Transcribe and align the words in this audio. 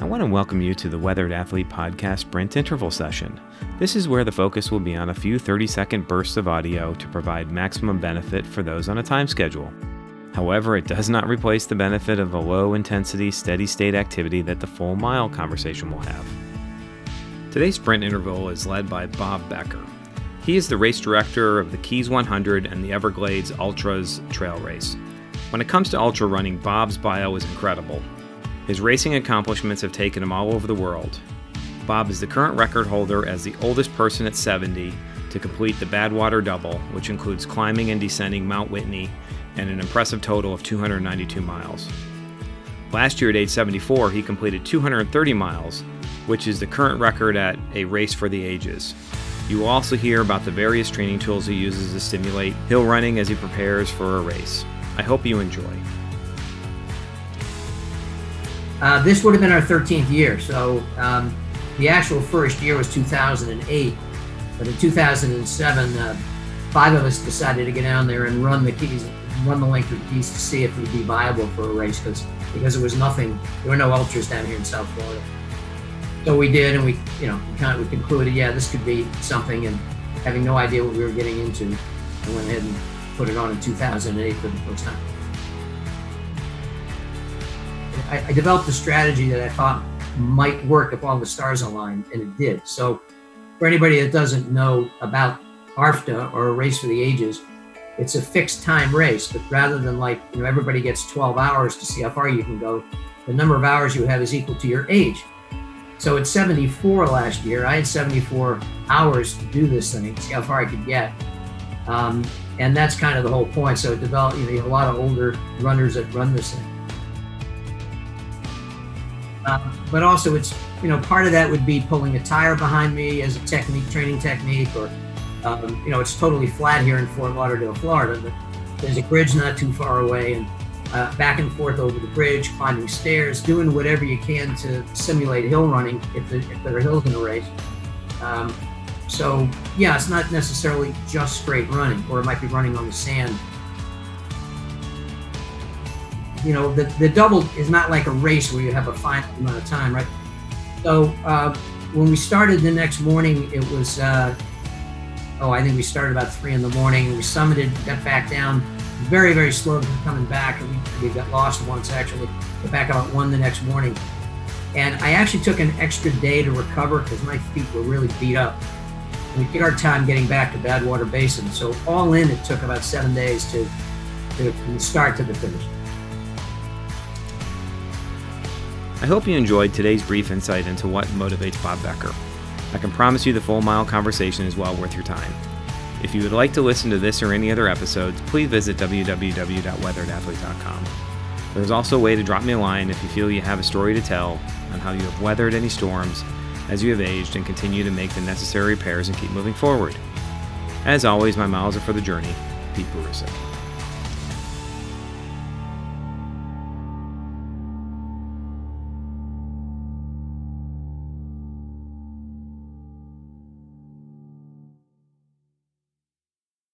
I 0.00 0.04
want 0.04 0.20
to 0.20 0.26
welcome 0.26 0.62
you 0.62 0.76
to 0.76 0.88
the 0.88 0.96
Weathered 0.96 1.32
Athlete 1.32 1.68
Podcast 1.68 2.20
Sprint 2.20 2.56
Interval 2.56 2.92
Session. 2.92 3.40
This 3.80 3.96
is 3.96 4.06
where 4.06 4.22
the 4.22 4.30
focus 4.30 4.70
will 4.70 4.78
be 4.78 4.94
on 4.94 5.08
a 5.08 5.14
few 5.14 5.40
30 5.40 5.66
second 5.66 6.06
bursts 6.06 6.36
of 6.36 6.46
audio 6.46 6.94
to 6.94 7.08
provide 7.08 7.50
maximum 7.50 7.98
benefit 7.98 8.46
for 8.46 8.62
those 8.62 8.88
on 8.88 8.98
a 8.98 9.02
time 9.02 9.26
schedule. 9.26 9.72
However, 10.34 10.76
it 10.76 10.86
does 10.86 11.10
not 11.10 11.26
replace 11.26 11.66
the 11.66 11.74
benefit 11.74 12.20
of 12.20 12.32
a 12.32 12.38
low 12.38 12.74
intensity, 12.74 13.32
steady 13.32 13.66
state 13.66 13.96
activity 13.96 14.40
that 14.42 14.60
the 14.60 14.68
full 14.68 14.94
mile 14.94 15.28
conversation 15.28 15.90
will 15.90 15.98
have. 15.98 16.26
Today's 17.50 17.74
sprint 17.74 18.04
interval 18.04 18.50
is 18.50 18.68
led 18.68 18.88
by 18.88 19.06
Bob 19.06 19.48
Becker. 19.48 19.84
He 20.44 20.56
is 20.56 20.68
the 20.68 20.76
race 20.76 21.00
director 21.00 21.58
of 21.58 21.72
the 21.72 21.78
Keys 21.78 22.08
100 22.08 22.66
and 22.66 22.84
the 22.84 22.92
Everglades 22.92 23.50
Ultras 23.58 24.20
trail 24.30 24.60
race. 24.60 24.96
When 25.50 25.60
it 25.60 25.66
comes 25.66 25.90
to 25.90 25.98
ultra 25.98 26.28
running, 26.28 26.58
Bob's 26.58 26.96
bio 26.96 27.34
is 27.34 27.44
incredible. 27.46 28.00
His 28.68 28.82
racing 28.82 29.14
accomplishments 29.14 29.80
have 29.80 29.92
taken 29.92 30.22
him 30.22 30.30
all 30.30 30.52
over 30.54 30.66
the 30.66 30.74
world. 30.74 31.18
Bob 31.86 32.10
is 32.10 32.20
the 32.20 32.26
current 32.26 32.54
record 32.58 32.86
holder 32.86 33.26
as 33.26 33.42
the 33.42 33.54
oldest 33.62 33.90
person 33.94 34.26
at 34.26 34.36
70 34.36 34.92
to 35.30 35.38
complete 35.38 35.80
the 35.80 35.86
Badwater 35.86 36.44
Double, 36.44 36.78
which 36.92 37.08
includes 37.08 37.46
climbing 37.46 37.90
and 37.90 37.98
descending 37.98 38.46
Mount 38.46 38.70
Whitney 38.70 39.08
and 39.56 39.70
an 39.70 39.80
impressive 39.80 40.20
total 40.20 40.52
of 40.52 40.62
292 40.62 41.40
miles. 41.40 41.88
Last 42.92 43.22
year 43.22 43.30
at 43.30 43.36
age 43.36 43.48
74, 43.48 44.10
he 44.10 44.22
completed 44.22 44.66
230 44.66 45.32
miles, 45.32 45.80
which 46.26 46.46
is 46.46 46.60
the 46.60 46.66
current 46.66 47.00
record 47.00 47.38
at 47.38 47.58
a 47.74 47.86
race 47.86 48.12
for 48.12 48.28
the 48.28 48.44
ages. 48.44 48.94
You 49.48 49.60
will 49.60 49.68
also 49.68 49.96
hear 49.96 50.20
about 50.20 50.44
the 50.44 50.50
various 50.50 50.90
training 50.90 51.20
tools 51.20 51.46
he 51.46 51.54
uses 51.54 51.94
to 51.94 52.00
stimulate 52.00 52.52
hill 52.68 52.84
running 52.84 53.18
as 53.18 53.28
he 53.28 53.34
prepares 53.34 53.90
for 53.90 54.18
a 54.18 54.20
race. 54.20 54.66
I 54.98 55.02
hope 55.02 55.24
you 55.24 55.40
enjoy. 55.40 55.74
Uh, 58.80 59.02
this 59.02 59.24
would 59.24 59.34
have 59.34 59.40
been 59.40 59.52
our 59.52 59.60
13th 59.60 60.10
year. 60.10 60.38
So 60.38 60.82
um, 60.96 61.34
the 61.78 61.88
actual 61.88 62.20
first 62.20 62.60
year 62.62 62.76
was 62.76 62.92
2008. 62.92 63.94
But 64.58 64.66
in 64.66 64.76
2007, 64.76 65.98
uh, 65.98 66.16
five 66.70 66.94
of 66.94 67.04
us 67.04 67.18
decided 67.18 67.64
to 67.64 67.72
get 67.72 67.82
down 67.82 68.06
there 68.06 68.26
and 68.26 68.44
run 68.44 68.64
the 68.64 68.72
keys, 68.72 69.04
run 69.44 69.60
the 69.60 69.66
length 69.66 69.90
of 69.92 70.02
the 70.02 70.14
keys 70.14 70.30
to 70.30 70.38
see 70.38 70.64
if 70.64 70.76
it 70.76 70.80
would 70.80 70.92
be 70.92 71.02
viable 71.02 71.46
for 71.48 71.62
a 71.62 71.72
race 71.72 71.98
because 72.00 72.24
because 72.54 72.74
there 72.74 72.82
was 72.82 72.96
nothing, 72.96 73.38
there 73.62 73.70
were 73.70 73.76
no 73.76 73.92
ultras 73.92 74.28
down 74.28 74.44
here 74.46 74.56
in 74.56 74.64
South 74.64 74.88
Florida. 74.94 75.22
So 76.24 76.36
we 76.36 76.50
did, 76.50 76.74
and 76.74 76.84
we, 76.84 76.98
you 77.20 77.26
know, 77.26 77.40
we 77.52 77.58
kind 77.58 77.78
of 77.78 77.84
we 77.84 77.96
concluded, 77.96 78.34
yeah, 78.34 78.50
this 78.50 78.70
could 78.70 78.84
be 78.84 79.06
something, 79.20 79.66
and 79.66 79.76
having 80.24 80.44
no 80.44 80.56
idea 80.56 80.82
what 80.82 80.94
we 80.94 81.04
were 81.04 81.12
getting 81.12 81.38
into, 81.40 81.66
I 81.66 82.30
went 82.30 82.48
ahead 82.48 82.62
and 82.62 82.74
put 83.16 83.28
it 83.28 83.36
on 83.36 83.50
in 83.50 83.60
2008 83.60 84.32
for 84.36 84.48
the 84.48 84.56
first 84.60 84.84
time. 84.84 85.17
I, 88.08 88.24
I 88.26 88.32
developed 88.32 88.68
a 88.68 88.72
strategy 88.72 89.28
that 89.30 89.40
I 89.40 89.48
thought 89.48 89.82
might 90.16 90.64
work 90.66 90.92
if 90.92 91.04
all 91.04 91.18
the 91.18 91.26
stars 91.26 91.62
aligned, 91.62 92.06
and 92.12 92.22
it 92.22 92.36
did. 92.36 92.66
So, 92.66 93.02
for 93.58 93.66
anybody 93.66 94.00
that 94.00 94.12
doesn't 94.12 94.50
know 94.50 94.90
about 95.00 95.40
ARFTA 95.76 96.32
or 96.32 96.48
a 96.48 96.52
race 96.52 96.78
for 96.78 96.86
the 96.86 97.02
ages, 97.02 97.42
it's 97.98 98.14
a 98.14 98.22
fixed 98.22 98.62
time 98.62 98.94
race, 98.94 99.30
but 99.30 99.42
rather 99.50 99.78
than 99.78 99.98
like 99.98 100.20
you 100.32 100.40
know 100.40 100.46
everybody 100.46 100.80
gets 100.80 101.10
12 101.10 101.36
hours 101.36 101.76
to 101.76 101.86
see 101.86 102.02
how 102.02 102.10
far 102.10 102.28
you 102.28 102.44
can 102.44 102.58
go, 102.58 102.82
the 103.26 103.32
number 103.32 103.56
of 103.56 103.64
hours 103.64 103.94
you 103.94 104.06
have 104.06 104.22
is 104.22 104.34
equal 104.34 104.54
to 104.56 104.68
your 104.68 104.88
age. 104.88 105.24
So 105.98 106.16
at 106.16 106.28
74 106.28 107.08
last 107.08 107.44
year, 107.44 107.66
I 107.66 107.76
had 107.76 107.86
74 107.86 108.60
hours 108.88 109.36
to 109.36 109.44
do 109.46 109.66
this 109.66 109.92
thing, 109.92 110.16
see 110.18 110.32
how 110.32 110.42
far 110.42 110.60
I 110.60 110.64
could 110.64 110.86
get. 110.86 111.12
Um, 111.88 112.24
and 112.60 112.76
that's 112.76 112.94
kind 112.94 113.18
of 113.18 113.24
the 113.24 113.30
whole 113.30 113.46
point. 113.46 113.78
So 113.78 113.92
it 113.92 114.00
developed, 114.00 114.36
you 114.38 114.44
know, 114.44 114.50
you 114.50 114.56
have 114.58 114.66
a 114.66 114.70
lot 114.70 114.88
of 114.88 115.00
older 115.00 115.36
runners 115.60 115.94
that 115.94 116.04
run 116.14 116.34
this 116.34 116.54
thing. 116.54 116.77
Uh, 119.48 119.58
but 119.90 120.02
also 120.02 120.34
it's 120.34 120.54
you 120.82 120.88
know 120.88 120.98
part 121.00 121.24
of 121.24 121.32
that 121.32 121.50
would 121.50 121.64
be 121.64 121.80
pulling 121.80 122.14
a 122.16 122.22
tire 122.22 122.54
behind 122.54 122.94
me 122.94 123.22
as 123.22 123.36
a 123.36 123.40
technique 123.46 123.88
training 123.90 124.18
technique 124.18 124.68
or 124.76 124.90
um, 125.44 125.82
you 125.84 125.90
know 125.90 126.00
it's 126.00 126.18
totally 126.18 126.46
flat 126.46 126.84
here 126.84 126.98
in 126.98 127.06
fort 127.06 127.34
lauderdale 127.34 127.74
florida 127.74 128.20
but 128.20 128.32
there's 128.82 128.98
a 128.98 129.02
bridge 129.04 129.34
not 129.34 129.56
too 129.56 129.72
far 129.72 130.00
away 130.00 130.34
and 130.34 130.46
uh, 130.92 131.14
back 131.16 131.38
and 131.38 131.50
forth 131.52 131.78
over 131.78 131.98
the 131.98 132.06
bridge 132.08 132.50
climbing 132.58 132.86
stairs 132.86 133.42
doing 133.42 133.74
whatever 133.74 134.04
you 134.04 134.18
can 134.18 134.54
to 134.54 134.84
simulate 134.94 135.46
hill 135.46 135.66
running 135.66 135.98
if, 136.14 136.28
the, 136.28 136.36
if 136.36 136.62
there 136.62 136.76
are 136.76 136.80
hills 136.80 137.04
in 137.06 137.12
the 137.12 137.18
race. 137.18 137.46
Um, 138.22 138.54
so 139.06 139.48
yeah 139.78 139.94
it's 139.94 140.10
not 140.10 140.30
necessarily 140.30 140.94
just 141.08 141.40
straight 141.40 141.68
running 141.70 142.04
or 142.10 142.20
it 142.20 142.24
might 142.24 142.40
be 142.42 142.48
running 142.48 142.76
on 142.76 142.84
the 142.84 142.92
sand 142.92 143.34
you 146.44 146.52
know, 146.52 146.72
the, 146.72 146.84
the 146.98 147.08
double 147.08 147.42
is 147.56 147.70
not 147.70 147.90
like 147.90 148.06
a 148.06 148.10
race 148.10 148.52
where 148.52 148.62
you 148.62 148.72
have 148.72 148.88
a 148.88 148.92
finite 148.92 149.28
amount 149.38 149.56
of 149.56 149.64
time, 149.66 149.94
right? 149.94 150.06
So 150.82 151.04
uh, 151.24 151.54
when 151.92 152.08
we 152.08 152.16
started 152.16 152.60
the 152.60 152.70
next 152.70 153.00
morning, 153.00 153.50
it 153.52 153.68
was, 153.70 153.98
uh, 153.98 154.34
oh, 155.40 155.50
I 155.50 155.62
think 155.62 155.76
we 155.76 155.82
started 155.82 156.12
about 156.16 156.32
three 156.32 156.54
in 156.54 156.62
the 156.62 156.68
morning. 156.70 157.12
We 157.12 157.18
summited, 157.18 157.70
got 157.86 158.02
back 158.04 158.30
down, 158.30 158.60
very, 159.08 159.32
very 159.32 159.52
slow 159.52 159.80
coming 160.04 160.26
back. 160.26 160.60
And 160.60 160.70
we, 161.00 161.08
we 161.08 161.14
got 161.14 161.28
lost 161.30 161.66
once 161.66 161.90
actually, 161.90 162.26
got 162.62 162.70
back 162.70 162.90
about 162.90 163.12
one 163.12 163.30
the 163.30 163.38
next 163.38 163.62
morning. 163.64 163.96
And 164.74 164.94
I 165.02 165.12
actually 165.12 165.42
took 165.42 165.60
an 165.60 165.70
extra 165.78 166.10
day 166.20 166.42
to 166.42 166.52
recover 166.52 167.00
because 167.00 167.22
my 167.22 167.38
feet 167.38 167.64
were 167.74 167.80
really 167.80 168.08
beat 168.20 168.36
up. 168.36 168.56
We 169.36 169.44
took 169.46 169.62
our 169.62 169.70
time 169.72 170.04
getting 170.04 170.26
back 170.26 170.52
to 170.52 170.58
Badwater 170.58 171.10
Basin. 171.10 171.48
So 171.50 171.74
all 171.86 172.14
in, 172.14 172.30
it 172.30 172.44
took 172.44 172.62
about 172.62 172.84
seven 172.84 173.14
days 173.14 173.50
to, 173.52 173.64
to 174.36 174.52
from 174.52 174.74
the 174.74 174.80
start 174.80 175.16
to 175.18 175.22
the 175.22 175.34
finish. 175.34 175.64
I 179.00 179.06
hope 179.06 179.28
you 179.28 179.36
enjoyed 179.36 179.72
today's 179.72 180.02
brief 180.02 180.32
insight 180.32 180.66
into 180.66 180.88
what 180.88 181.06
motivates 181.08 181.62
Bob 181.62 181.80
Becker. 181.84 182.12
I 182.72 182.78
can 182.78 182.90
promise 182.90 183.24
you 183.24 183.32
the 183.32 183.40
full 183.40 183.62
mile 183.62 183.84
conversation 183.84 184.44
is 184.44 184.56
well 184.56 184.74
worth 184.74 184.94
your 184.94 185.04
time. 185.04 185.32
If 186.02 186.16
you 186.16 186.22
would 186.22 186.32
like 186.32 186.52
to 186.54 186.62
listen 186.62 186.90
to 186.90 186.98
this 186.98 187.22
or 187.22 187.32
any 187.32 187.52
other 187.52 187.68
episodes, 187.68 188.20
please 188.22 188.48
visit 188.48 188.76
www.weatheredathlete.com. 188.76 190.84
There's 191.54 191.70
also 191.70 191.96
a 191.96 192.00
way 192.00 192.16
to 192.16 192.24
drop 192.24 192.42
me 192.42 192.54
a 192.54 192.58
line 192.58 192.90
if 192.90 193.00
you 193.02 193.08
feel 193.08 193.30
you 193.30 193.40
have 193.40 193.60
a 193.60 193.64
story 193.64 193.94
to 193.94 194.02
tell 194.02 194.40
on 194.72 194.80
how 194.80 194.90
you 194.90 195.02
have 195.02 195.22
weathered 195.22 195.54
any 195.54 195.68
storms 195.68 196.24
as 196.68 196.82
you 196.82 196.90
have 196.90 197.00
aged 197.00 197.36
and 197.36 197.46
continue 197.46 197.84
to 197.84 197.92
make 197.92 198.10
the 198.10 198.20
necessary 198.22 198.74
repairs 198.74 199.08
and 199.08 199.16
keep 199.16 199.30
moving 199.30 199.54
forward. 199.54 199.94
As 200.84 201.04
always, 201.04 201.36
my 201.36 201.46
miles 201.46 201.76
are 201.76 201.80
for 201.80 201.92
the 201.92 202.00
journey. 202.00 202.34
Pete 202.74 202.86
Burisik. 202.86 203.47